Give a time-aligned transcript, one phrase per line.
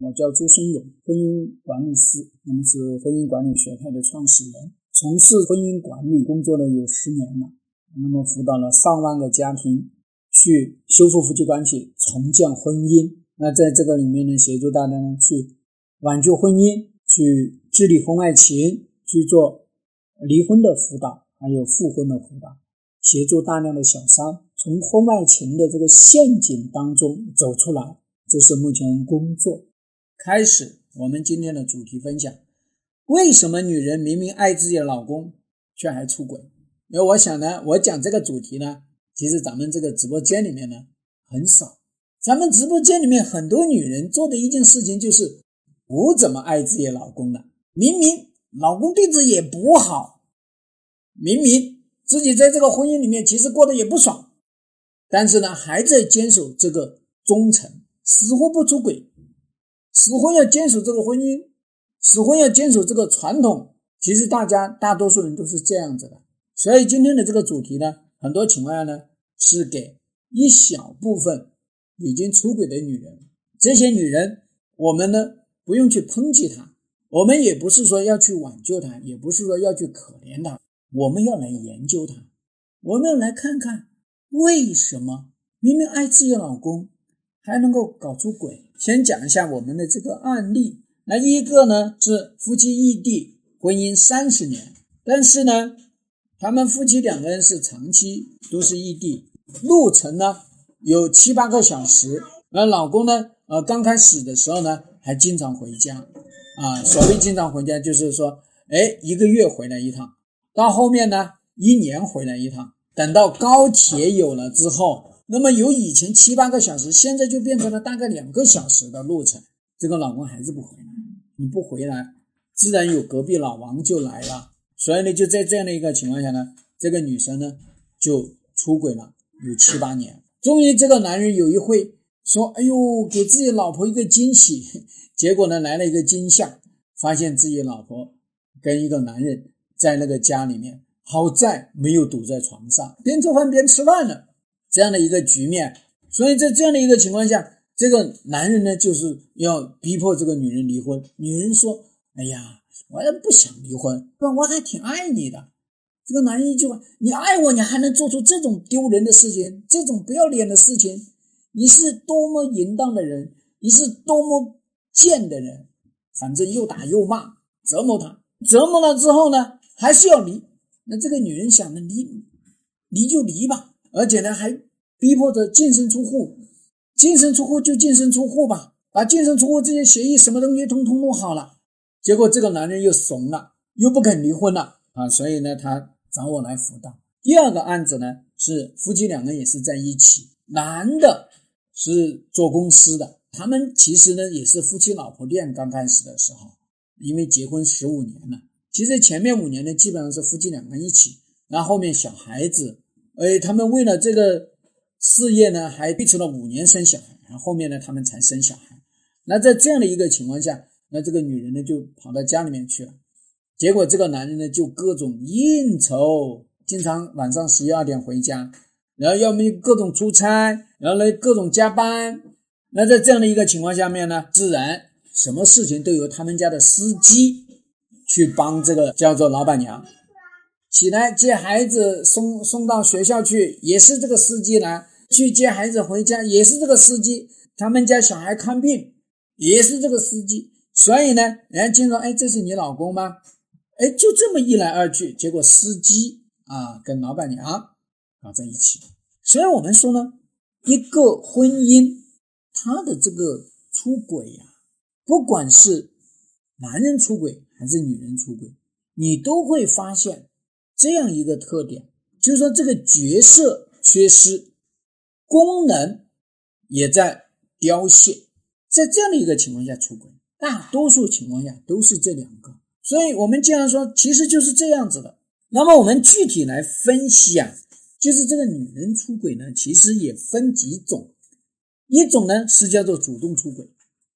[0.00, 7.52] 我叫朱生勇，婚姻管理师，那么是婚姻管理学派的创始人，从事婚姻管理工作呢有十年了，
[8.00, 9.90] 那么辅导了上万个家庭
[10.32, 13.12] 去修复夫妻关系，重建婚姻。
[13.36, 15.58] 那在这个里面呢，协助大家呢去
[16.00, 19.68] 挽救婚姻，去治理婚外情，去做
[20.26, 22.56] 离婚的辅导，还有复婚的辅导，
[23.02, 27.98] 协助大量的小三从婚外情的这个陷阱当中走出来。
[28.26, 29.66] 这是目前工作
[30.22, 30.80] 开始。
[30.96, 32.32] 我们今天的主题分享：
[33.06, 35.32] 为什么女人明明爱自己的老公，
[35.74, 36.40] 却还出轨？
[36.88, 38.82] 因为我想呢，我讲这个主题呢，
[39.14, 40.76] 其实咱们这个直播间里面呢
[41.26, 41.78] 很少。
[42.20, 45.42] 咱们直播间里面很多女人做的一件事情就是
[45.86, 50.20] 不怎么爱自己老公的，明明老公对自己也不好，
[51.14, 54.32] 明明自己在这个婚姻里面其实过得也不爽，
[55.08, 59.09] 但是呢还在坚守这个忠诚，死活不出轨，
[59.92, 61.48] 死活要坚守这个婚姻，
[62.00, 63.74] 死活要坚守这个传统。
[63.98, 66.22] 其实大家大多数人都是这样子的，
[66.54, 69.02] 所以今天的这个主题呢，很多情况下呢
[69.36, 69.98] 是给
[70.30, 71.48] 一小部分。
[72.02, 73.18] 已经出轨的女人，
[73.58, 74.44] 这些女人，
[74.76, 75.34] 我们呢
[75.66, 76.72] 不用去抨击她，
[77.10, 80.58] 我们也不是说要去挽救她，也不是说要去可怜她，
[80.94, 82.14] 我们要来研究她，
[82.80, 83.88] 我们要来看看
[84.30, 85.26] 为什么
[85.58, 86.88] 明明爱自己的老公
[87.42, 88.69] 还能够搞出轨。
[88.80, 94.72] 先讲一下我们的这个案例，那一个呢是夫妻异地婚姻三十年，
[95.04, 95.76] 但是呢，
[96.38, 99.30] 他们夫妻两个人是长期都是异地，
[99.62, 100.40] 路程呢。
[100.82, 106.06] 有七八个小时，而老公呢，呃，刚开始的时候呢，还经常回家，
[106.56, 110.14] 啊，所谓经常回家，就是说，哎，一个月回来一趟，
[110.54, 119.40] 到后面呢，一年回来一趟，等到高铁有了之后，那么由以前七八个小时，现在就变成了大概两个小时的路程，
[119.78, 120.84] 这个老公还是不回来，
[121.36, 122.14] 你不回来，
[122.52, 126.48] 自然有隔壁老王就来了，所以呢，就在这样的一个情况下呢，
[126.80, 127.56] 这个女生呢，
[127.96, 129.14] 就出轨了，
[129.46, 130.20] 有七八年。
[130.42, 134.64] 终于，这个男人有一回说：“哎呦，给自己老婆一个惊喜。”
[135.14, 136.58] 结果呢，来了一个惊吓，
[136.96, 138.14] 发现自己老婆
[138.60, 144.24] 跟一个男人在那个家里面，好在没有堵在床上，边做饭边吃饭呢。
[144.70, 145.76] 这样的一个局面，
[146.08, 151.02] 所以在这样的一个情况下，这个男人呢，就是要逼迫这个女人离婚。
[151.16, 152.60] 女人说：“哎呀，
[152.90, 155.48] 我也不想离婚，不，我还挺爱你的。”
[156.06, 161.06] 这个男人一句话：“你爱我，你还能做出这种丢人的事情，这种不要脸的事情？
[161.52, 164.60] 你是多么淫荡的人，你是多么
[164.92, 165.66] 贱的人！
[166.18, 170.42] 反正又打又骂，折磨他，折磨了之后呢，还是要离。
[170.84, 172.24] 那这个女人想着离，
[172.88, 174.50] 离就离吧，而且呢，还
[174.98, 176.38] 逼迫着净身出户，
[176.94, 181.58] 净身出户就净身出户吧，把净身出户这些协议什么东西通通弄好了。
[182.02, 185.08] 结果这个男人又怂了，又不肯离婚了啊！
[185.08, 185.94] 所以呢，他。
[186.12, 186.98] 找我来辅导。
[187.22, 191.28] 第二个案子呢，是夫妻两个也是在一起，男的
[191.72, 195.54] 是做公司的，他们其实呢也是夫妻老婆店。
[195.54, 196.50] 刚开始的时候，
[196.98, 202.80] 因为结婚十五年了，其实前面五年呢基本上是夫妻两个人一起，然后后面小孩子，
[203.20, 204.48] 哎，他们为了这个
[204.98, 208.80] 事业呢，还推迟了五年生小孩，然后后面呢他们才生小孩。
[209.26, 212.94] 那在这样的一个情况下，那这个女人呢就跑到家里面去了。
[213.58, 218.50] 结果这个男人呢，就各种应酬，经常晚上十一二点回家，
[218.96, 222.22] 然后要么各种出差，然后呢各种加班。
[222.70, 224.80] 那在这样的一个情况下面呢，自然
[225.14, 227.44] 什么事情都由他们家的司机
[228.08, 229.84] 去帮这个叫做老板娘
[230.70, 237.28] 起来接孩子送送到学校去，也是这个司机来去接孩子回家，也是这个司机。
[237.56, 238.94] 他们家小孩看病
[239.36, 240.52] 也是这个司机。
[240.72, 243.16] 所以呢，人家经常，哎，这是你老公吗？
[243.78, 247.44] 哎，就这么一来二去，结果司机啊跟老板娘
[248.22, 248.78] 搞在一起。
[249.22, 250.12] 所以我们说呢，
[250.64, 251.96] 一个婚姻，
[252.54, 254.44] 他的这个出轨呀，
[255.04, 255.90] 不管是
[256.58, 258.54] 男人出轨还是女人出轨，
[258.94, 260.29] 你都会发现
[260.80, 261.90] 这样一个特点，
[262.22, 264.52] 就是说这个角色缺失，
[265.26, 266.06] 功能
[266.68, 267.24] 也在
[267.58, 268.28] 凋谢。
[268.70, 272.58] 在这样的一个情况下出轨，大多数情况下都是这两个。
[272.82, 275.18] 所以，我们经常说，其实就是这样子的。
[275.50, 277.54] 那么，我们具体来分析啊，
[278.00, 281.12] 就是这个女人出轨呢，其实也分几种。
[281.88, 283.68] 一种呢是叫做主动出轨，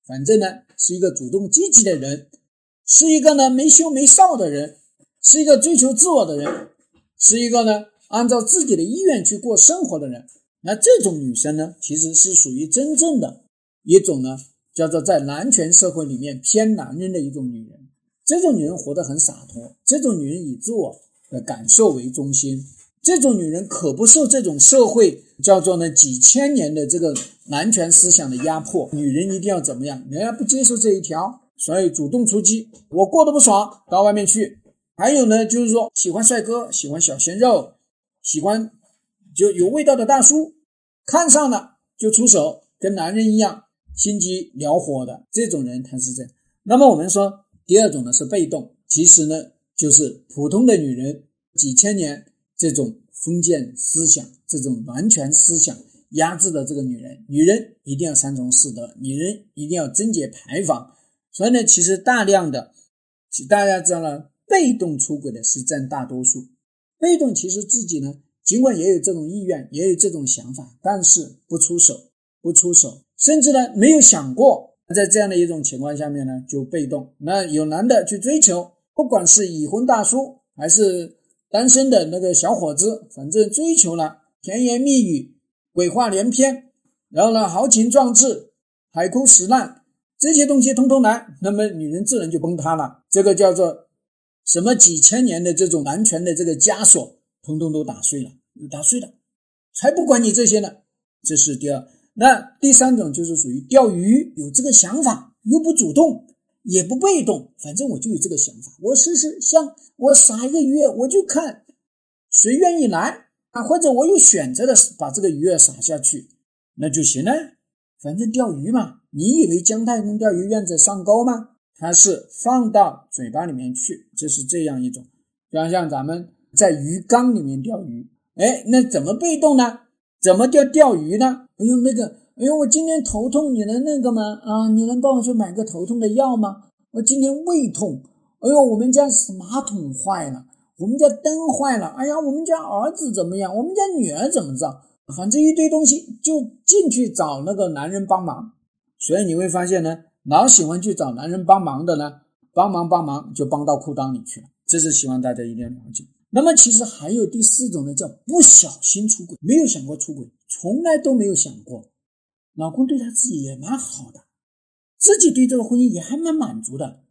[0.07, 0.47] 反正呢
[0.79, 2.31] 是一个主动积极的人，
[2.87, 4.79] 是一个呢没羞没臊的人，
[5.25, 6.69] 是一个追求自我的人，
[7.19, 10.26] 是一个呢按照自己的意愿去过生活的人。
[10.61, 13.44] 那这种女生呢，其实是属于真正的
[13.82, 14.38] 一种呢
[14.75, 17.88] 叫做在男权社会里面偏男人的一种女人。
[18.26, 21.00] 这种女人活得很洒脱，这种女人以自我
[21.31, 22.62] 的感受为中心，
[23.03, 27.15] 这种女人可不受这种社会叫做呢几千年的这个
[27.47, 28.88] 男权思想的压迫。
[28.93, 30.03] 女人一定要怎么样？
[30.11, 32.69] 人家不接受这一条，所以主动出击。
[32.91, 34.59] 我过得不爽，到外面去。
[34.96, 37.75] 还有呢，就是说喜欢帅哥，喜欢小鲜肉，
[38.23, 38.70] 喜欢
[39.35, 40.55] 就有味道的大叔，
[41.05, 43.64] 看上了就出手，跟男人一样
[43.96, 46.32] 心机燎火的这种人，他是这样。
[46.62, 47.41] 那么我们说。
[47.67, 49.37] 第二种呢是被动，其实呢
[49.75, 51.25] 就是普通的女人，
[51.55, 52.26] 几千年
[52.58, 55.75] 这种封建思想、这种男权思想
[56.11, 60.94] 压制的这个女人，女人一定要三从四德，女人一定要贞洁牌坊。
[61.32, 62.75] 所以呢，其实大量的，
[63.49, 66.49] 大家知道了，被动出轨的是占大多数。
[66.99, 71.94] 被动其实自己呢，尽管也有这种意愿，也有这种想法，但是不出手，
[72.41, 74.75] 不出手，甚至呢没有想过。
[74.94, 77.14] 在这样的一种情况下面呢，就被动。
[77.19, 81.17] 那有男的去追求，不管是已婚大叔还是
[81.50, 85.37] 单身的那个小伙子，反正追求了，甜言蜜语、
[85.73, 86.70] 鬼话连篇，
[87.08, 88.50] 然后呢豪情壮志、
[88.93, 89.82] 海枯石烂
[90.19, 93.05] 这些东西通通来，那么女人自然就崩塌了。
[93.11, 93.84] 这个叫做
[94.44, 94.75] 什么？
[94.75, 98.31] 几千年的这种男权的这个枷锁，通通都打碎了，
[98.70, 99.14] 打碎了，
[99.73, 100.70] 才不管你这些呢。
[101.23, 101.88] 这是第二。
[102.12, 106.26] 那第三种就是属于钓鱼，有这个想法，又不主动，
[106.62, 111.64] 也不被动，反正我就有这个想法，我试试，像我撒一个鱼饵，我就看
[112.31, 116.29] 谁愿意来啊，或者我有选择的把这个鱼撒下去，
[116.75, 117.32] 那就行了。
[118.00, 121.54] 反正钓鱼嘛，你以为姜太公钓鱼愿者上钩吗？
[121.79, 125.05] 它是放到嘴巴里面去，就是这样一种，
[125.50, 129.81] 就像咱们在鱼缸里面钓鱼，哎，那怎么被动呢？
[130.21, 131.49] 怎么钓钓鱼呢？
[131.59, 132.06] 哎呦，那个，
[132.37, 134.23] 哎呦，我今天头痛，你能那个吗？
[134.43, 136.62] 啊，你能帮我去买个头痛的药吗？
[136.93, 138.00] 我今天胃痛，
[138.41, 139.06] 哎呦，我们家
[139.38, 140.47] 马桶坏了，
[140.79, 143.55] 我们家灯坏了，哎呀，我们家儿子怎么样？
[143.55, 144.81] 我们家女儿怎么着？
[145.15, 148.53] 反正一堆东西就进去找那个男人帮忙。
[148.99, 152.23] 所以你会发现呢，老喜欢去找男人帮忙的呢，
[152.53, 154.49] 帮忙帮忙就帮到裤裆里去了。
[154.67, 156.05] 这是希望大家一定要了解。
[156.31, 160.29] 那么其实还有第四种呢，叫不小心出轨，没有想过出轨。
[160.49, 161.91] 从来都没有想过，
[162.55, 164.25] 老公对她自己也蛮好的，
[164.99, 167.05] 自己对这个婚姻也还蛮满足的，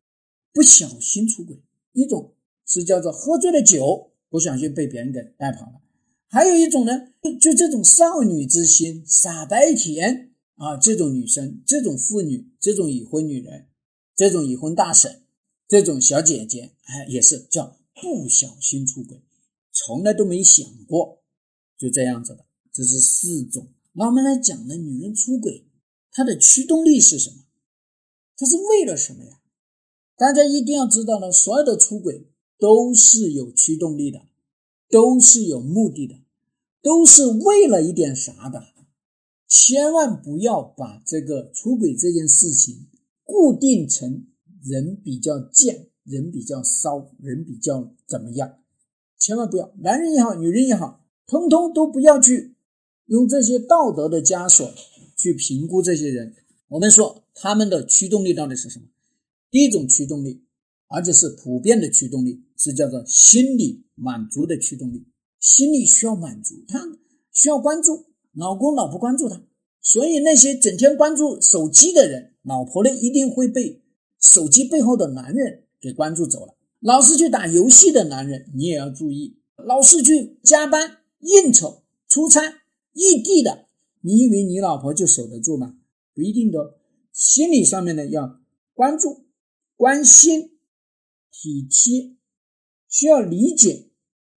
[0.51, 1.61] 不小心出轨。
[1.91, 2.33] 一种
[2.65, 5.81] 是叫做喝醉了酒，不小心被别人给带跑了；
[6.27, 7.09] 还有一种呢，
[7.39, 13.67] 就这种少女之心、傻白甜啊，这种女生、这种妇女、这种已婚女人、
[14.15, 15.23] 这种已婚大婶、
[15.67, 19.23] 这种小姐姐，哎，也是叫不小心出轨，
[19.71, 21.23] 从来都没想过，
[21.77, 22.45] 就这样子的。
[22.71, 23.67] 这是四种。
[23.93, 25.67] 那我们来讲呢，女人出轨，
[26.11, 27.43] 她的驱动力是什么？
[28.35, 29.39] 她是为了什么呀？
[30.15, 32.27] 大家一定要知道呢，所有的出轨
[32.57, 34.27] 都是有驱动力的，
[34.89, 36.15] 都是有目的的，
[36.81, 38.72] 都是为了一点啥的。
[39.55, 42.87] 千万不要把这个出轨这件事情
[43.23, 44.25] 固定成
[44.63, 48.57] 人比较贱，人比较骚，人比较怎么样？
[49.19, 52.55] 千万不要，男人也好，女人也好，通通都不要去。
[53.05, 54.73] 用这些道德的枷锁
[55.15, 56.33] 去评估这些人，
[56.69, 58.87] 我们说他们的驱动力到底是什么？
[59.51, 60.43] 第一种驱动力，
[60.87, 65.05] 而且是普遍的驱动力，是叫做心理满足的驱动力。
[65.39, 66.79] 心理需要满足，他
[67.31, 69.43] 需要关注，老公老婆关注他，
[69.81, 73.81] 所以那些整天关注手机的人，老婆呢一定会被
[74.19, 76.55] 手机背后的男人给关注走了。
[76.79, 82.41] 老是去打游戏的男人，你也要注意；老是去加班应酬出差。
[82.93, 83.65] 异地的，
[84.01, 85.77] 你以为你老婆就守得住吗？
[86.13, 86.79] 不一定的。
[87.11, 88.39] 心理上面呢，要
[88.73, 89.25] 关注、
[89.75, 90.57] 关心、
[91.31, 92.15] 体贴，
[92.87, 93.89] 需要理解，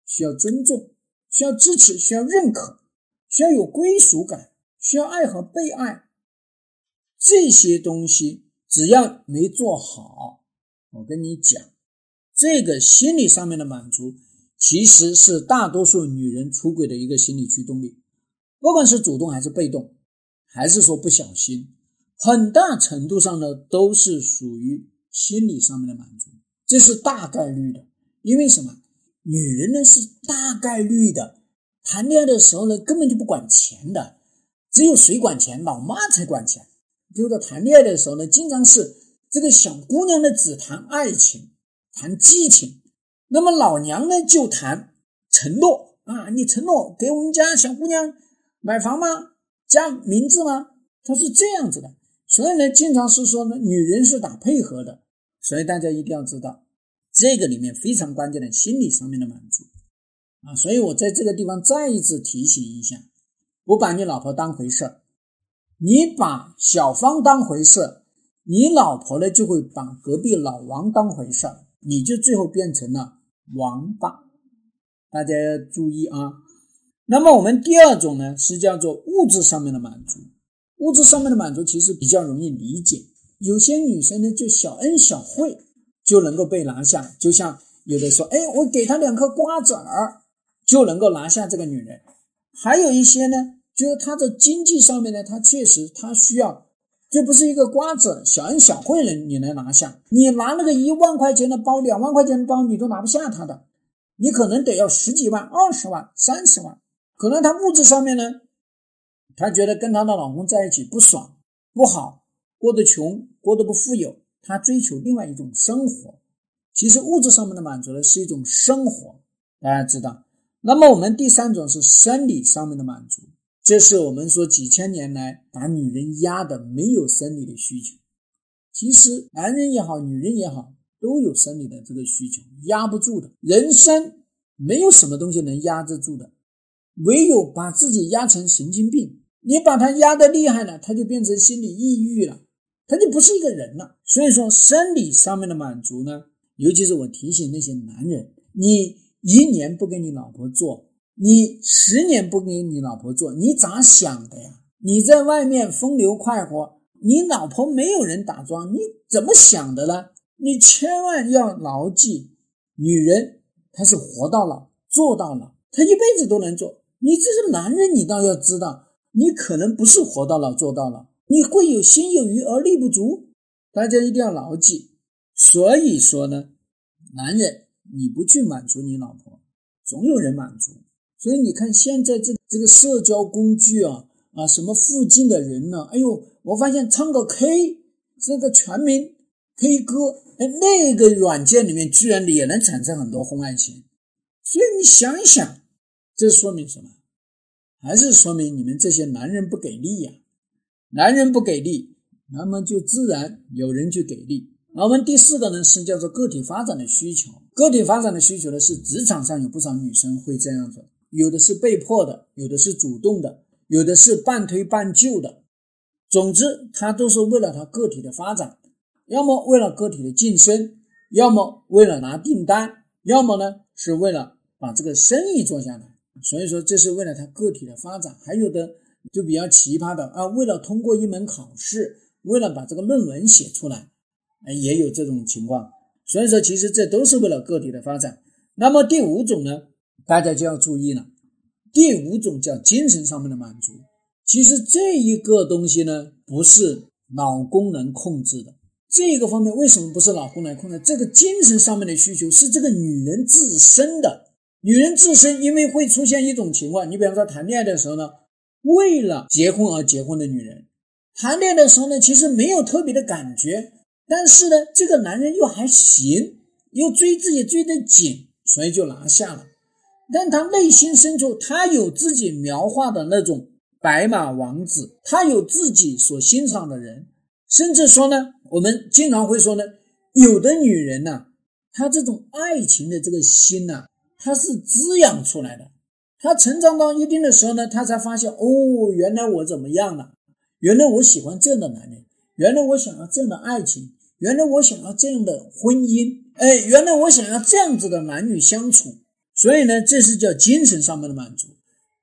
[0.06, 0.90] 需要尊重，
[1.30, 2.80] 需要支持，需要认可，
[3.28, 6.04] 需要有归属感，需要爱和被爱。
[7.18, 10.44] 这些东西只要没做好，
[10.90, 11.62] 我跟你讲，
[12.34, 14.14] 这个心理上面的满足，
[14.56, 18.02] 其实是大多数女人出轨的一个心理驱动力。
[18.60, 19.96] 不管是主动还是被动，
[20.46, 21.74] 还是说不小心，
[22.16, 26.30] 很大程度上呢都是属于心理上面的满足，
[26.66, 27.86] 这是大概率的。
[28.22, 28.82] 因为什么？
[29.22, 31.42] 女人呢是大概率的，
[31.88, 34.16] 谈恋爱的时候呢根本就不管钱的，
[34.72, 35.62] 只有谁管钱？
[35.62, 36.66] 老妈才管钱。
[37.14, 38.96] 比如说谈恋爱的时候呢，经常是
[39.30, 41.52] 这个小姑娘呢只谈爱情，
[41.94, 42.82] 谈激情，
[43.28, 44.94] 那么老娘呢就谈
[45.30, 48.14] 承诺啊，你承诺给我们家小姑娘。
[48.60, 49.06] 买房吗？
[49.68, 50.70] 加名字吗？
[51.04, 51.94] 她是这样子的，
[52.26, 55.02] 所以呢，经常是说呢，女人是打配合的。
[55.40, 56.64] 所以大家一定要知道，
[57.12, 59.62] 这个里面非常关键的心理上面的满足
[60.46, 60.54] 啊。
[60.54, 62.96] 所以我在这个地方再一次提醒一下：
[63.64, 64.98] 不把你老婆当回事，
[65.78, 68.02] 你把小芳当回事，
[68.44, 71.46] 你老婆呢就会把隔壁老王当回事，
[71.80, 73.18] 你就最后变成了
[73.54, 74.24] 王八。
[75.10, 76.32] 大家要注意啊。
[77.06, 80.20] 那么我们第二种呢，是叫做物质上面的满足。
[80.78, 82.98] 物质上面的满足其实比较容易理解，
[83.38, 85.56] 有些女生呢就小恩小惠
[86.04, 90.22] 就能够被拿下，就像有的说，哎，我给她两颗瓜子儿
[90.66, 92.02] 就能够拿下这个女人。
[92.52, 96.66] 还有一些呢，就是她的经济上面呢，她确实她需要，
[97.08, 103.64] 这不是一个瓜子小恩小惠人你能拿下，你拿那个一万块钱的包、两万块钱的包，你都拿不下她的，
[104.16, 106.78] 你可能得要十几万、二十万、三十万。
[107.14, 108.40] 可能她物质上面呢，
[109.36, 111.36] 她觉得跟她的老公在一起不爽、
[111.72, 112.24] 不好，
[112.58, 116.18] 过得穷、过得不富有，她追求另外一种生活。
[116.74, 119.20] 其实物质上面的满足呢是一种生活，
[119.60, 120.24] 大家知道。
[120.66, 123.22] 那么我们第三种是生理上面的满足，
[123.62, 127.96] 这是我们说几千年来把女人压的没有生理的需求。
[128.72, 133.30] 其实男人也好，女人也好，都有生理的这个需求，压不住的。
[133.40, 134.14] 人生
[134.56, 136.32] 没有什么东西能压得住的。
[137.04, 142.40] 唯有把自己压成神经病，你把他压得厉害了，他就变成心理抑郁了，
[142.88, 143.98] 他就不是一个人了。
[144.04, 146.24] 所以说，生理上面的满足呢，
[146.56, 148.96] 尤其是我提醒那些男人，你
[149.26, 154.60] 一年不跟你老婆做，你十年不跟你老婆做，你咋想的呀？
[154.78, 158.78] 你在外面风流快活，你老婆没有人打桩，你
[159.10, 160.10] 怎么想的呢？
[160.36, 162.36] 你千万要牢记，
[162.76, 163.40] 女人
[163.72, 166.84] 她是活到老做到老，她一辈子都能做。
[167.00, 173.30] 你这是男人，你倒要知道，你可能不是活到老做到老，你会有心有余而力不足，
[173.72, 174.92] 大家一定要牢记。
[175.34, 176.50] 所以说呢，
[177.14, 179.40] 男人你不去满足你老婆，
[179.84, 180.72] 总有人满足。
[181.18, 185.84] 所以你看现在这这个社交工具啊啊，什么附近的人呢？
[185.92, 187.78] 哎呦，我发现唱个 K，
[188.20, 189.14] 这个全民
[189.56, 193.84] K 歌，哎，那个软件里面居然也能产生很多婚外情。
[194.42, 195.60] 所以你想想。
[196.18, 196.88] 这说明什么？
[197.82, 200.12] 还是说明你们这些男人不给力呀？
[200.88, 201.94] 男人不给力，
[202.32, 204.55] 那么就自然有人去给力。
[204.78, 207.32] 我们第四个呢是叫做个体发展的需求。
[207.54, 215.42] 个体发展的需求呢是职场上有不少女生会这样子，有的是被迫的，有的是主动的，有的是半推半就的。
[216.10, 218.58] 总之，她都是为了她个体的发展，
[219.06, 220.76] 要么为了个体的晋升，
[221.10, 225.96] 要么为了拿订单，要么呢是为了把这个生意做下来。
[226.22, 228.74] 所以说，这是为了他个体的发展，还有的
[229.10, 233.90] 就比较奇葩的啊，为了通过一门考试，为了把这个论文写出来，
[234.54, 235.70] 也有这种情况。
[236.06, 238.18] 所以说，其实这都是为了个体的发展。
[238.54, 239.62] 那么第五种呢，
[240.06, 241.06] 大家就要注意了。
[241.72, 243.72] 第五种叫精神上面的满足。
[244.24, 246.84] 其实这一个东西呢，不是
[247.14, 248.54] 老公能控制的。
[248.90, 250.78] 这个方面为什么不是老公来控制？
[250.78, 254.24] 这个精神上面的需求是这个女人自身的。
[254.62, 258.10] 女人自身因为会出现一种情况，你比方说谈恋爱的时候呢，
[258.62, 260.66] 为了结婚而结婚的女人，
[261.14, 263.72] 谈恋爱的时候呢，其实没有特别的感觉，
[264.08, 266.38] 但是呢，这个男人又还行，
[266.70, 269.44] 又追自己追得紧，所以就拿下了。
[270.12, 273.48] 但他内心深处，他有自己描画的那种
[273.80, 277.06] 白马王子，他有自己所欣赏的人，
[277.48, 279.64] 甚至说呢，我们经常会说呢，
[280.14, 281.26] 有的女人呢，
[281.72, 283.86] 她这种爱情的这个心呢。
[284.18, 285.70] 她是滋养出来的，
[286.20, 290.12] 她成长到一定的时候呢，她才发现哦，原来我怎么样了？
[290.60, 298.94] 原来我喜欢这样的男人，原来我想要这样的爱情，原来我想要这样的婚姻，哎，原来我想要这样子的男女相处。
[299.34, 301.48] 所以呢，这是叫精神上面的满足。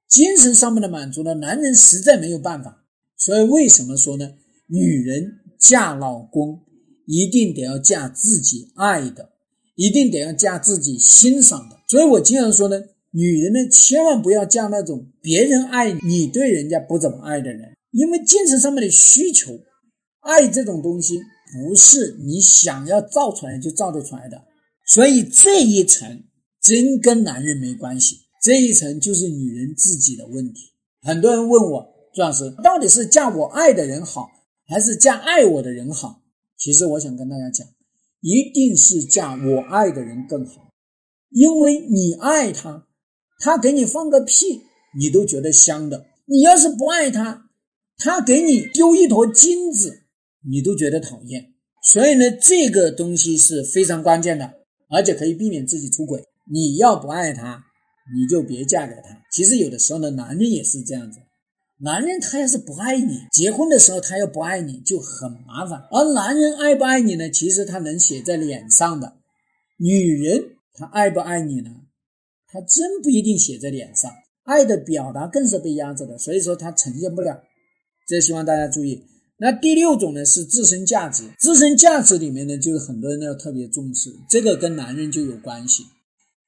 [0.08, 2.86] 精神上面的满足呢，男人实在没有办法。
[3.18, 4.30] 所以为什么说呢？
[4.68, 6.60] 女人嫁老公
[7.08, 9.30] 一定得要嫁自己爱的，
[9.76, 11.80] 一定得要嫁自己欣赏的。
[11.88, 12.80] 所以我经常说呢，
[13.12, 19.60] 女人呢千万不要嫁那种别人爱你对人家不怎么爱的人，因为精神上面的需求，
[20.22, 21.20] 爱这种东西
[21.54, 24.42] 不是你想要造出来就造得出来的。
[24.88, 26.24] 所以这一层
[26.62, 30.72] 真跟男人没关系，这一层就是女人自己的问题。
[31.02, 34.30] 很多人问我朱老师，到底是嫁我爱的人好，
[34.68, 36.22] 还是嫁爱我的人好？
[36.58, 37.68] 其实我想跟大家讲，
[38.22, 40.70] 一定是嫁我爱的人更好。
[41.30, 42.88] 因为你爱他，
[43.40, 44.62] 他给你放个屁，
[44.98, 46.06] 你都觉得香的。
[46.26, 47.50] 你要是不爱他，
[47.98, 50.03] 他给你丢一坨金子，
[50.50, 51.54] 你都觉得讨厌。
[51.84, 54.54] 所以呢，这个东西是非常关键的，
[54.90, 56.24] 而且可以避免自己出轨。
[56.52, 57.64] 你要不爱他，
[58.16, 59.22] 你就别嫁给他。
[59.32, 61.20] 其实有的时候呢，男人也是这样子。
[61.80, 65.82] 男人他要是不爱你，结婚的时候他要不爱你就很麻烦。
[65.92, 67.30] 而男人爱不爱你呢？
[67.30, 69.18] 其实他能写在脸上的。
[69.78, 71.72] 女人她爱不爱你呢？
[72.48, 74.10] 她真不一定写在脸上。
[74.44, 77.42] 爱的表达更是被压着的，所以说他呈现不了。
[78.08, 79.04] 这希望大家注意。
[79.44, 81.26] 那第六种呢是自身价值。
[81.38, 85.84] 自身价值里面呢，就是很多人要特别重视，这个跟男人就有关系。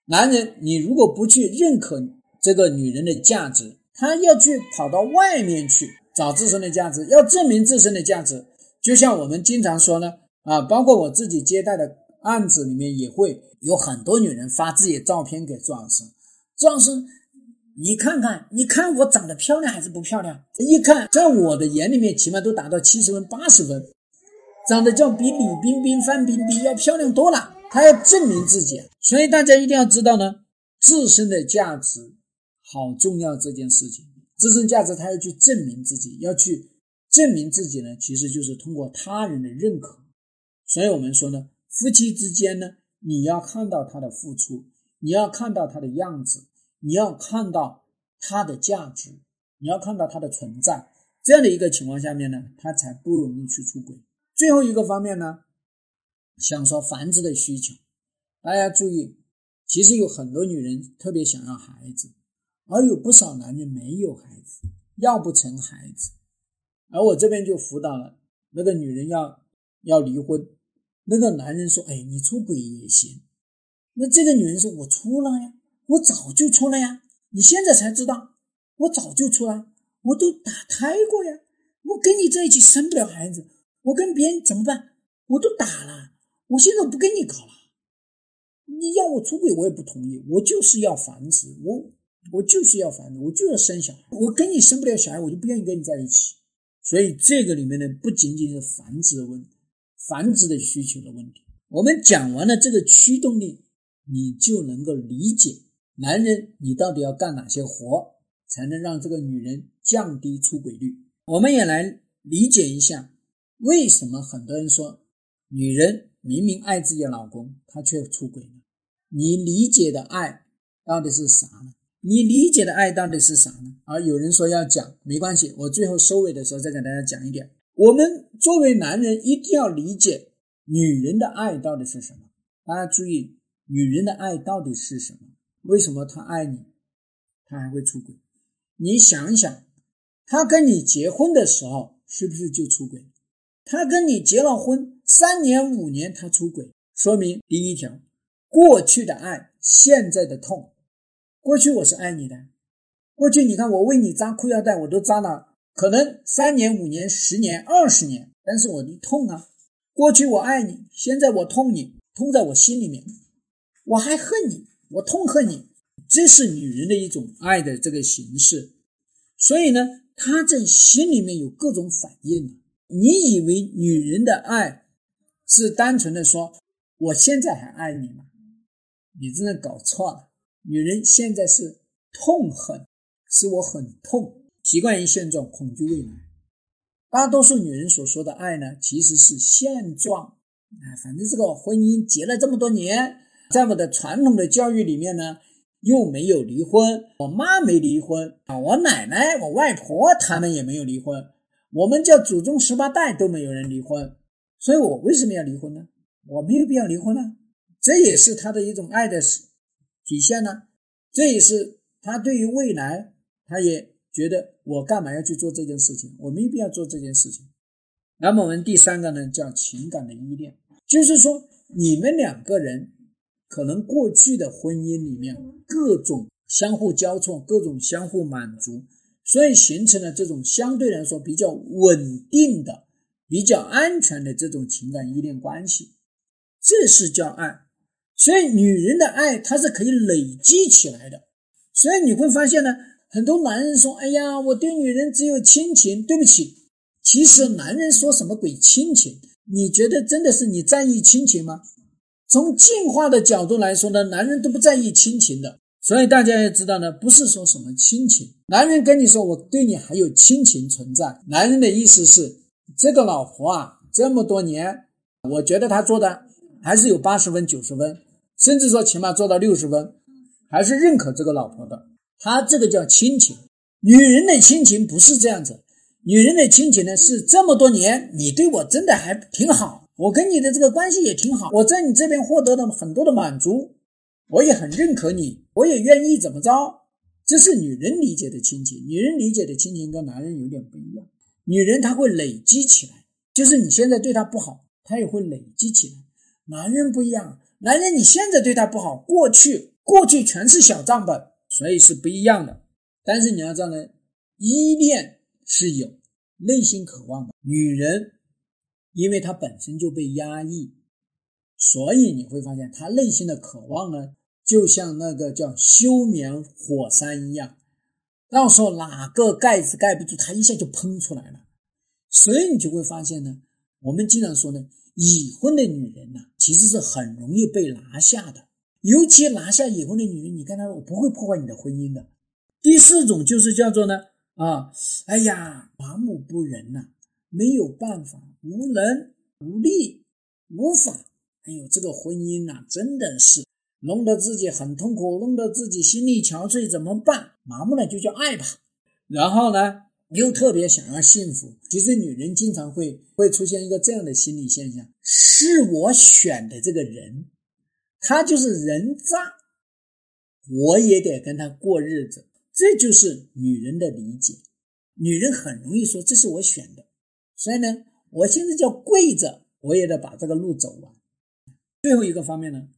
[0.05, 2.01] 男人，你如果不去认可
[2.41, 8.45] 这个女人的价值，他要去跑到外面去找自身的价值，要证明自身的价值。
[8.81, 16.05] 就像我们经常说呢，啊，包括我自己接待的案子里面，也会有很多女人发自己的照片给朱老师，
[16.57, 16.91] 朱老师。
[17.77, 20.45] 你看看，你看我长得漂亮还是不漂亮？
[20.59, 23.85] 一看，在我的眼里面，起码都达到七十分、八十分，
[24.69, 27.57] 长得叫比李冰冰、范冰冰要漂亮多了。
[27.69, 30.35] 她要证明自己，所以大家一定要知道呢，
[30.79, 32.15] 自身的价值
[32.63, 34.05] 好重要这件事情。
[34.37, 36.71] 自身价值，他要去证明自己，要去
[37.09, 39.97] 证明自己呢，其实就是通过他人的认可。
[40.65, 42.67] 所以我们说呢，夫妻之间呢，
[42.99, 44.63] 你要看到他的付出，
[44.99, 46.47] 你要看到他的样子。
[46.79, 47.85] 你要看到
[48.19, 49.19] 它的价值，
[49.57, 50.91] 你要看到它的存在，
[51.23, 54.03] 这样的一个情况下面呢，他才不容易去出轨。
[54.35, 55.39] 最后一个方面呢，
[56.37, 57.73] 想说繁殖的需求，
[58.41, 59.17] 大家注意，
[59.65, 62.11] 其实有很多女人特别想要孩子，
[62.67, 64.67] 而有不少男人没有孩子，
[64.97, 66.11] 要不成孩子。
[66.89, 68.19] 而我这边就辅导了
[68.51, 69.41] 那个女人要
[69.81, 70.47] 要离婚，
[71.05, 73.23] 那个男人说：“哎，你出轨也行。”
[73.97, 75.53] 那这个女人说：“我出了呀。”
[75.87, 78.35] 我早就出了呀，你现在才知道，
[78.77, 79.67] 我早就出了，
[80.01, 81.39] 我都打胎过呀，
[81.83, 83.47] 我跟你在一起生不了孩子，
[83.83, 84.93] 我跟别人怎么办？
[85.27, 86.11] 我都打了，
[86.47, 87.51] 我现在不跟你搞了，
[88.65, 91.91] 你要我出轨我也不同意，我就是要繁殖，我
[92.31, 96.35] 我就是要繁殖，我就要生小孩，我跟你生不了小孩，我就不愿意跟你在一起。
[96.81, 99.49] 所以这个里面呢，不仅仅是繁殖的问题，
[100.07, 101.41] 繁殖的需求的问题。
[101.69, 103.65] 我们讲完了这个驱动力，
[104.07, 105.64] 你就能够理解。
[105.97, 108.15] 男人，你到底要干哪些活，
[108.47, 110.97] 才能让这个女人降低出轨率？
[111.25, 113.11] 我们也来理解一下，
[113.59, 114.99] 为什么很多人说
[115.47, 118.61] 女人明明爱自己的老公，她却出轨呢？
[119.09, 120.45] 你理解的爱
[120.83, 121.73] 到底是啥呢？
[122.01, 123.77] 你理解的爱到底是啥呢？
[123.85, 127.49] 而有人说要讲，没关系，我最后收尾的时候再给大家讲一点。
[127.73, 130.33] 我们作为男人，一定要理解
[130.65, 132.29] 女人的爱到底是什么。
[132.65, 135.19] 大家注意，女人的爱到底是什么？
[135.65, 136.65] 为什么他爱你，
[137.45, 138.15] 他还会出轨？
[138.77, 139.63] 你想想，
[140.25, 143.05] 他跟你结婚的时候是不是就出轨？
[143.63, 147.99] 他跟你结了婚三年五年，他出轨，说明第一条，
[148.47, 150.73] 过去的爱，现在的痛。
[151.41, 152.45] 过去我是爱你的，
[153.15, 159.47] 过去你看我为你扎裤腰带，我都扎了，可能三年五年、十年、二十年，但是我的痛啊。
[159.93, 163.03] 过去我爱你，现在我痛你，痛在我心里面，
[163.85, 164.67] 我还恨你。
[164.95, 165.67] 我痛恨你，
[166.07, 168.75] 这是女人的一种爱的这个形式，
[169.37, 169.81] 所以呢，
[170.15, 172.61] 她在心里面有各种反应。
[172.87, 174.85] 你以为女人的爱
[175.47, 176.53] 是单纯的说
[176.97, 178.25] 我现在还爱你吗？
[179.19, 180.29] 你真的搞错了。
[180.61, 181.81] 女人现在是
[182.13, 182.85] 痛恨，
[183.29, 186.11] 是我很痛，习惯于现状，恐惧未来。
[187.09, 190.37] 大多数女人所说的爱呢，其实是现状。
[190.69, 193.24] 啊，反正这个婚姻结了这么多年。
[193.49, 195.37] 在我的传统的教育里面呢，
[195.81, 201.23] 又没有离婚，我妈没离婚啊，我奶奶、我外婆他们也没有离婚，
[201.71, 204.15] 我们叫祖宗十八代都没有人离婚，
[204.59, 205.87] 所以我为什么要离婚呢？
[206.27, 207.37] 我没有必要离婚呢，
[207.79, 209.21] 这也是他的一种爱的
[210.05, 210.63] 体现呢，
[211.13, 213.13] 这也是他对于未来，
[213.45, 217.45] 他也觉得我干嘛要去做这件事情，我没必要做这件事情。
[218.17, 222.93] 那么我们第三个呢，叫情感的依恋，就是说你们两个人。
[223.55, 225.33] 可能过去的婚姻里面
[225.65, 228.83] 各种相互交错，各种相互满足，
[229.23, 232.83] 所以形成了这种相对来说比较稳定的、
[233.29, 235.91] 比较安全的这种情感依恋关系，
[236.61, 237.61] 这是叫爱。
[238.17, 241.21] 所以女人的爱它是可以累积起来的。
[241.73, 242.75] 所以你会发现呢，
[243.07, 246.57] 很多男人说：“哎呀，我对女人只有亲情。”对不起，
[247.01, 249.21] 其实男人说什么鬼亲情？
[249.49, 251.61] 你觉得真的是你在意亲情吗？
[252.35, 258.29] 从进化的角度来说呢，男人都不在意亲情的，所以大家要知道呢，不是说什么亲情。
[258.47, 262.35] 男人跟你说我对你还有亲情存在，男人的意思是
[262.77, 264.87] 这个老婆啊，这么多年，
[265.29, 266.23] 我觉得他做的
[266.61, 267.99] 还是有八十分、九十分，
[268.37, 269.93] 甚至说起码做到六十分，
[270.49, 271.85] 还是认可这个老婆的。
[272.19, 273.37] 他这个叫亲情。
[273.79, 275.63] 女人的亲情不是这样子，
[276.03, 283.75] 女人的亲情呢是这么多年你对我真的还挺好，我跟你的这个关系也挺好，我在你这边获得了很多的满足，
[284.27, 286.81] 我也很认可你，我也愿意怎么着。
[287.25, 291.07] 这是女人理解的亲情，女人理解的亲情跟男人有点不一样。
[291.45, 295.93] 女人她会累积起来，就是你现在对她不好，她也会累积起来。
[296.47, 302.61] 男人不一样，男人你现在对他不好，过去过去全是小账本，所以是不一样的。
[303.03, 303.87] 但是你要知道呢，
[304.37, 305.87] 依恋是有
[306.37, 307.33] 内心渴望的。
[307.41, 308.11] 女人，
[308.95, 310.73] 因为她本身就被压抑，
[311.55, 314.15] 所以你会发现她内心的渴望呢。
[314.43, 317.57] 就像那个叫休眠火山一样，
[318.29, 321.41] 到时候哪个盖子盖不住，他一下就喷出来了。
[322.11, 323.41] 所以你就会发现呢，
[323.79, 328.47] 我们经常说呢，已婚的女人呢，其实是很容易被拿下的。
[328.81, 332.07] 尤其拿下已婚的女人，你跟她说，我不会破坏你的婚姻的。
[332.61, 333.95] 第四种就是叫做呢，
[334.35, 334.71] 啊，
[335.07, 336.89] 哎呀，麻木不仁呐，
[337.29, 340.05] 没有办法，无能无力，
[340.49, 341.05] 无法。
[341.43, 343.43] 哎呦，这个婚姻呐，真的是。
[343.81, 347.33] 弄得自己很痛苦，弄得自己心力憔悴，怎么办？
[347.43, 348.45] 麻木了就叫爱吧。
[349.07, 351.53] 然后呢，又特别想要幸福。
[351.69, 357.25] 其实女人经常会会出现一个这样的心理现象：是我选的这个人，
[357.99, 359.35] 他就是人渣，
[360.49, 362.25] 我也得跟他过日子。
[362.53, 364.33] 这就是女人的理解。
[364.95, 366.87] 女人很容易说这是我选的，
[367.35, 367.67] 所以呢，
[368.15, 370.93] 我现在叫跪着，我也得把这个路走完。
[371.81, 372.69] 最后一个方面呢？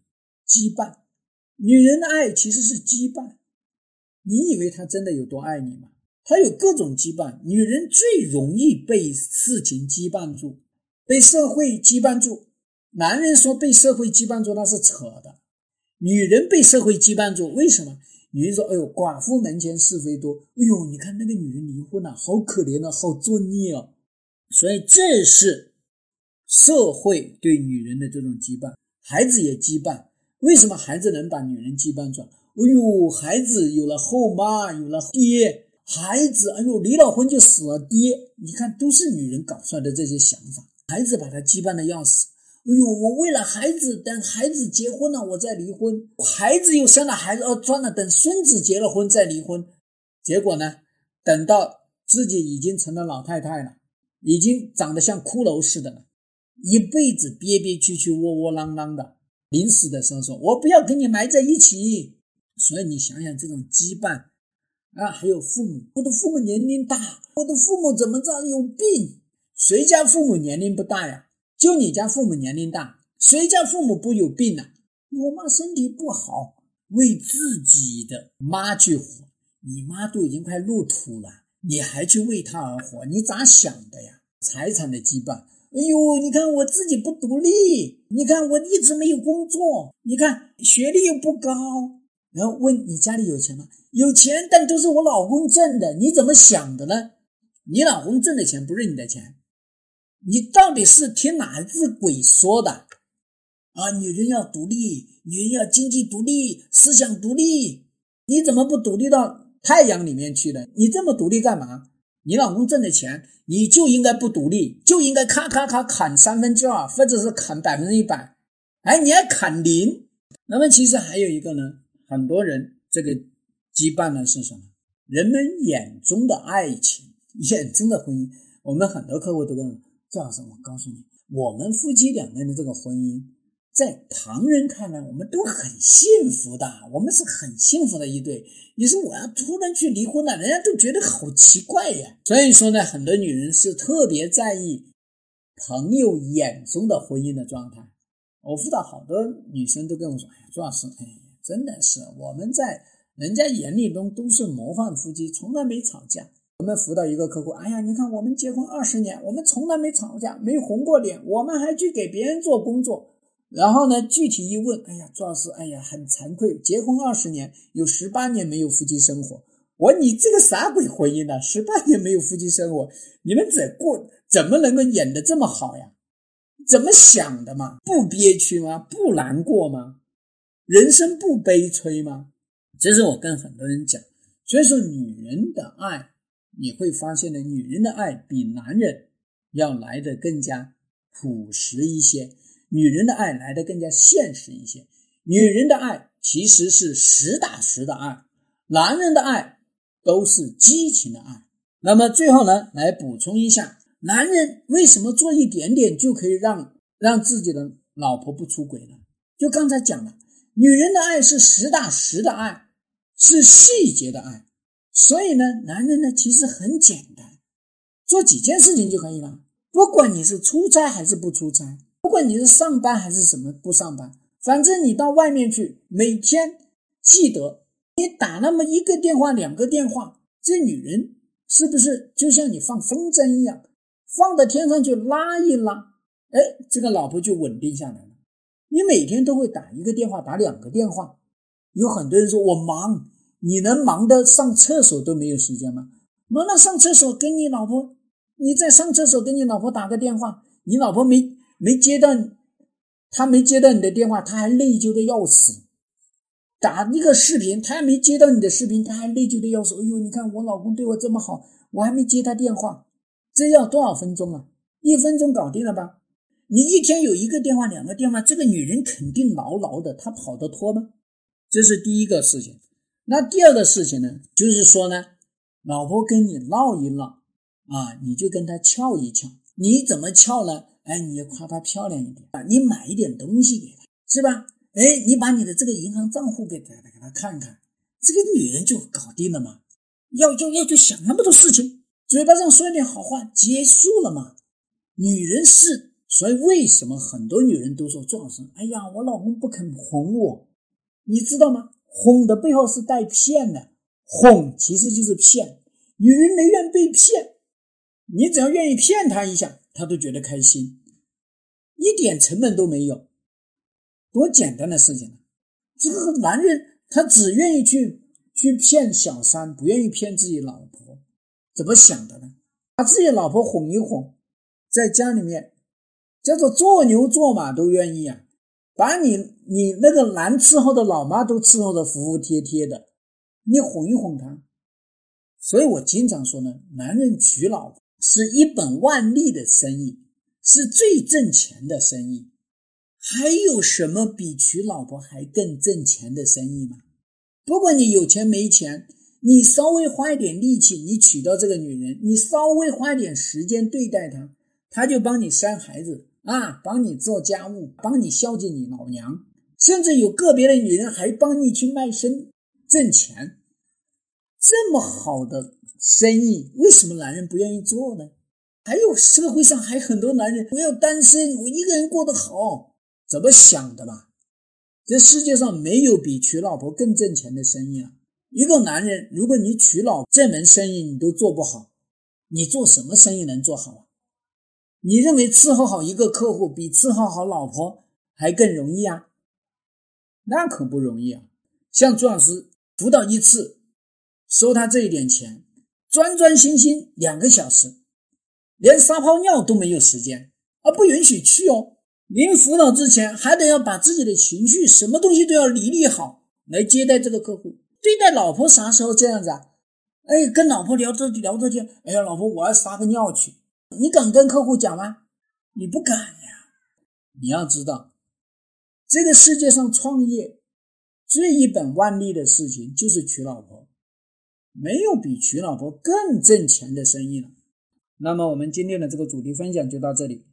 [0.48, 0.96] 羁绊，
[1.58, 3.36] 女人的爱其实是羁绊。
[4.24, 5.90] 你以为她真的有多爱你吗？
[6.24, 7.40] 她有各种羁绊。
[7.44, 10.58] 女人最容易被事情羁绊住，
[11.06, 12.48] 被社会羁绊住。
[12.92, 15.40] 男人说被社会羁绊住那是扯的，
[16.00, 18.00] 女人被社会羁绊住，为什么？
[18.32, 20.34] 女人说：“哎呦，寡妇门前是非多。
[20.56, 23.90] 哎呦，你看那个女人离婚了，好可怜啊，好作孽啊。”
[24.50, 25.74] 所以这是
[26.48, 30.06] 社会对女人的这种羁绊，孩子也羁绊。
[30.40, 32.22] 为什么孩子能把女人羁绊住？
[32.22, 38.32] 哎呦，孩子有了后妈，有了爹，孩子，哎呦，离了婚就死了爹。
[38.38, 40.64] 你看，都是女人搞出来的这些想法。
[40.88, 42.28] 孩子把他羁绊的要死。
[42.64, 46.10] 哎呦，我为了孩子，等孩子结婚了，我再离婚。
[46.36, 49.68] 孩子又生了孩子，哦，算了，等孙子结了婚再离婚。
[50.24, 50.78] 结果呢，
[51.24, 53.74] 等到自己已经成了老太太了，
[54.22, 56.06] 已经长得像骷髅似的了，
[56.64, 59.18] 一辈子憋憋屈屈、窝窝囊囊的。
[59.50, 62.20] 临死的时候说：“我不要跟你埋在一起。”
[62.58, 64.26] 所以你想想这种羁绊
[64.96, 69.22] 啊，还有父母，我的父母年龄大，我的父母怎么着有病？
[69.56, 71.28] 谁家父母年龄不大呀？
[71.58, 74.64] 就你家父母年龄大，谁家父母不有病呢？
[75.12, 76.58] 我妈身体不好，
[76.90, 79.06] 为自己的妈去活，
[79.62, 81.30] 你妈都已经快入土了，
[81.68, 84.22] 你还去为他而活，你咋想的呀？
[84.40, 85.34] 财产的羁绊。
[85.34, 91.52] 哎呦，你看我自己不独立，你看我一直没有工作，你看学历又不高，
[92.32, 93.68] 然后问你家里有钱吗？
[93.92, 97.12] 有钱，但都是我老公挣的，你怎么想的呢？
[97.66, 99.36] 你老公挣的钱不是你的钱，
[100.26, 102.86] 你到底是听哪只鬼说的？
[103.74, 107.88] 啊，女人要独立，女人要经济独立，思想独立，
[108.28, 110.66] 你怎么不独立到太阳里面去了？
[110.76, 111.90] 你这么独立干嘛？
[112.24, 118.38] 你老公挣的钱，你就应该不独立，就应该咔咔咔砍三分之二，或者是砍百分之一百，
[118.84, 120.08] 哎，你还砍零。
[120.46, 121.64] 那么其实还有一个呢，
[122.08, 123.12] 很多人这个
[123.76, 124.62] 羁绊呢是什么？
[125.06, 128.30] 人们眼中的爱情，眼中的婚姻。
[128.64, 129.78] 我们很多客户都跟我
[130.10, 133.22] 赵老师，我告诉你，我们夫妻两个人的这个婚姻。
[133.78, 138.44] 在旁人看来，我们都很幸福的，我们是很幸福的一对。
[138.74, 142.18] 你说我要突然去离婚了，人家都觉得好奇怪呀。
[142.26, 144.88] 所以说呢，很多女人是特别在意
[145.68, 147.88] 朋友眼中的婚姻的状态。
[148.42, 151.06] 我辅导好多女生都跟我说：“哎呀，朱老师，哎，
[151.44, 152.82] 真的是我们在
[153.16, 163.14] 人家眼里中都是模范夫妻，从来没吵架。”我们辅导一个客户，哎呀，你看我们结婚二十年，我们从来没吵架，没红过脸，我们还去给别人做工作。
[163.50, 164.02] 然后呢？
[164.02, 169.42] 具体一问，哎呀，朱老师，哎呀，很惭愧，结婚二十年，有十八年没有夫妻生活。
[169.78, 171.42] 我你这个啥鬼婚姻呢？
[171.42, 172.90] 十八年没有夫妻生活，
[173.22, 174.10] 你们怎过？
[174.28, 175.94] 怎么能够演的这么好呀？
[176.68, 177.78] 怎么想的嘛？
[177.86, 178.80] 不憋屈吗？
[178.80, 180.02] 不难过吗？
[180.66, 182.28] 人生不悲催吗？
[182.78, 184.02] 这是我跟很多人讲。
[184.46, 186.10] 所以说，女人的爱，
[186.60, 189.08] 你会发现呢，女人的爱比男人
[189.52, 190.74] 要来的更加
[191.14, 192.30] 朴实一些，
[192.70, 194.88] 女人的爱来的更加现实一些。
[195.24, 198.24] 女人的爱其实是实打实的爱，
[198.68, 199.60] 男人的爱
[200.04, 201.44] 都是激情的爱。
[201.82, 208.96] 那么最后呢，来补充一下，男人为什么做一点点就可以让让自己的老婆不出轨呢？
[209.38, 210.18] 就刚才讲了，
[210.54, 212.70] 女人的爱是实打实的爱，
[213.18, 214.46] 是细节的爱。
[214.92, 217.38] 所以呢，男人呢其实很简单，
[218.06, 219.40] 做几件事情就可以了。
[219.72, 226.58] 不管你是出差还是不出差，不管你是上班还是什么不上班，反正你到外面去，每天
[227.04, 227.66] 记得
[227.98, 231.18] 你打那么一个电话、两个电话，这女人
[231.50, 233.62] 是不是就像你放风筝一样，
[234.08, 235.96] 放到天上去拉一拉，
[236.32, 236.40] 哎，
[236.72, 238.12] 这个老婆就稳定下来了。
[238.70, 241.18] 你每天都会打一个电话，打两个电话，
[241.74, 243.08] 有很多人说我忙。
[243.42, 245.90] 你能忙得上厕所都没有时间吗？
[246.30, 247.98] 忙到上厕所跟你老婆，
[248.38, 252.10] 你在上厕所跟你老婆打个电话，你老婆没没接到，
[253.10, 255.64] 他没接到你的电话，他还内疚的要死。
[256.60, 259.76] 打一个视频，他还没接到你的视频，他还内疚的要死。
[259.76, 262.86] 哎呦，你看我老公对我这么好，我还没接他电话，
[263.34, 264.46] 这要多少分钟啊？
[264.82, 266.00] 一分钟搞定了吧？
[266.48, 270.90] 你一天有一个电话、两个电话，这个女人肯定牢牢的，她跑得脱吗？
[271.50, 272.60] 这是第一个事情。
[273.06, 275.06] 那第二个事情呢，就是说呢，
[275.64, 277.04] 老婆跟你闹一闹
[277.68, 279.28] 啊，你就跟她撬一撬。
[279.56, 280.66] 你怎么撬呢？
[280.88, 284.48] 哎，你要夸她漂亮一点啊，你买一点东西给她，是吧？
[284.74, 287.60] 哎，你把你的这个银行账户给她，给她看看，
[288.02, 289.60] 这个女人就搞定了嘛。
[290.12, 294.38] 要要要，就想那么多事情，嘴巴上说一点好话，结束了嘛。
[294.96, 298.50] 女人是，所以为什么很多女人都说壮生？
[298.56, 300.48] 哎呀，我老公不肯哄我，
[301.04, 301.72] 你知道吗？
[301.86, 303.72] 哄的背后是带骗的，
[304.06, 305.62] 哄其实就是骗。
[305.98, 307.36] 女人没愿被骗，
[308.06, 310.77] 你只要愿意骗她一下，她都觉得开心，
[311.78, 313.08] 一点成本都没有，
[314.12, 315.18] 多简单的事情啊！
[315.80, 321.00] 这个男人他只愿意去去骗小三，不愿意骗自己老婆，
[321.56, 322.36] 怎么想的呢？
[322.76, 324.16] 把自己老婆哄一哄，
[324.70, 325.54] 在家里面
[326.22, 328.22] 叫做做牛做马都愿意啊。
[328.76, 332.90] 把你你那个难伺候的老妈都伺候的服服帖帖的，
[333.44, 334.44] 你哄一哄她。
[335.40, 340.00] 所以我经常说呢，男人娶老婆是一本万利的生意，
[340.48, 342.32] 是最挣钱的生意。
[342.98, 346.78] 还有什么比娶老婆还更挣钱的生意吗？
[347.46, 348.88] 不管你有钱没钱，
[349.20, 354.34] 你稍微花一点力气，你娶到这个女人，你稍微花点时间对待她，
[354.70, 356.06] 她就帮你生孩子。
[356.24, 359.26] 啊，帮你做家务，帮你孝敬你老娘，
[359.58, 362.30] 甚至有个别的女人还帮你去卖身
[362.68, 363.38] 挣钱，
[364.42, 368.10] 这么好的生意，为什么男人不愿意做呢？
[368.68, 372.76] 还有社会上还很多男人，我要单身，我一个人过得好，
[373.08, 374.08] 怎么想的嘛？
[374.86, 377.94] 这世界上没有比娶老婆更挣钱的生意了。
[378.30, 381.72] 一个男人，如果你娶老这门生意你都做不好，
[382.28, 383.82] 你做什么生意能做好啊？
[384.82, 389.08] 你认为伺候好一个客户比伺候好老婆还更容易啊？
[390.26, 391.24] 那可不容易啊！
[391.72, 393.62] 像朱老师辅导一次，
[394.28, 395.46] 收他这一点钱，
[395.90, 397.76] 专专心心两个小时，
[398.58, 400.32] 连撒泡尿都没有时间，
[400.64, 401.78] 而不允许去哦。
[402.08, 407.58] 临辅导之前，还得要把自己的情绪，什么东西都要理理好，来接待这个客户。
[407.82, 409.52] 对待老婆啥时候这样子啊？
[410.04, 413.36] 哎，跟老婆聊着聊着天，哎呀，老婆，我要撒个尿去。
[413.78, 415.04] 你敢跟客户讲吗？
[415.54, 416.48] 你不敢呀！
[417.20, 417.94] 你要知道，
[418.88, 420.40] 这个世界上创业
[421.06, 423.68] 最一本万利的事情就是娶老婆，
[424.54, 427.28] 没有比娶老婆更挣钱的生意了。
[427.98, 430.27] 那么，我们今天的这个主题分享就到这里。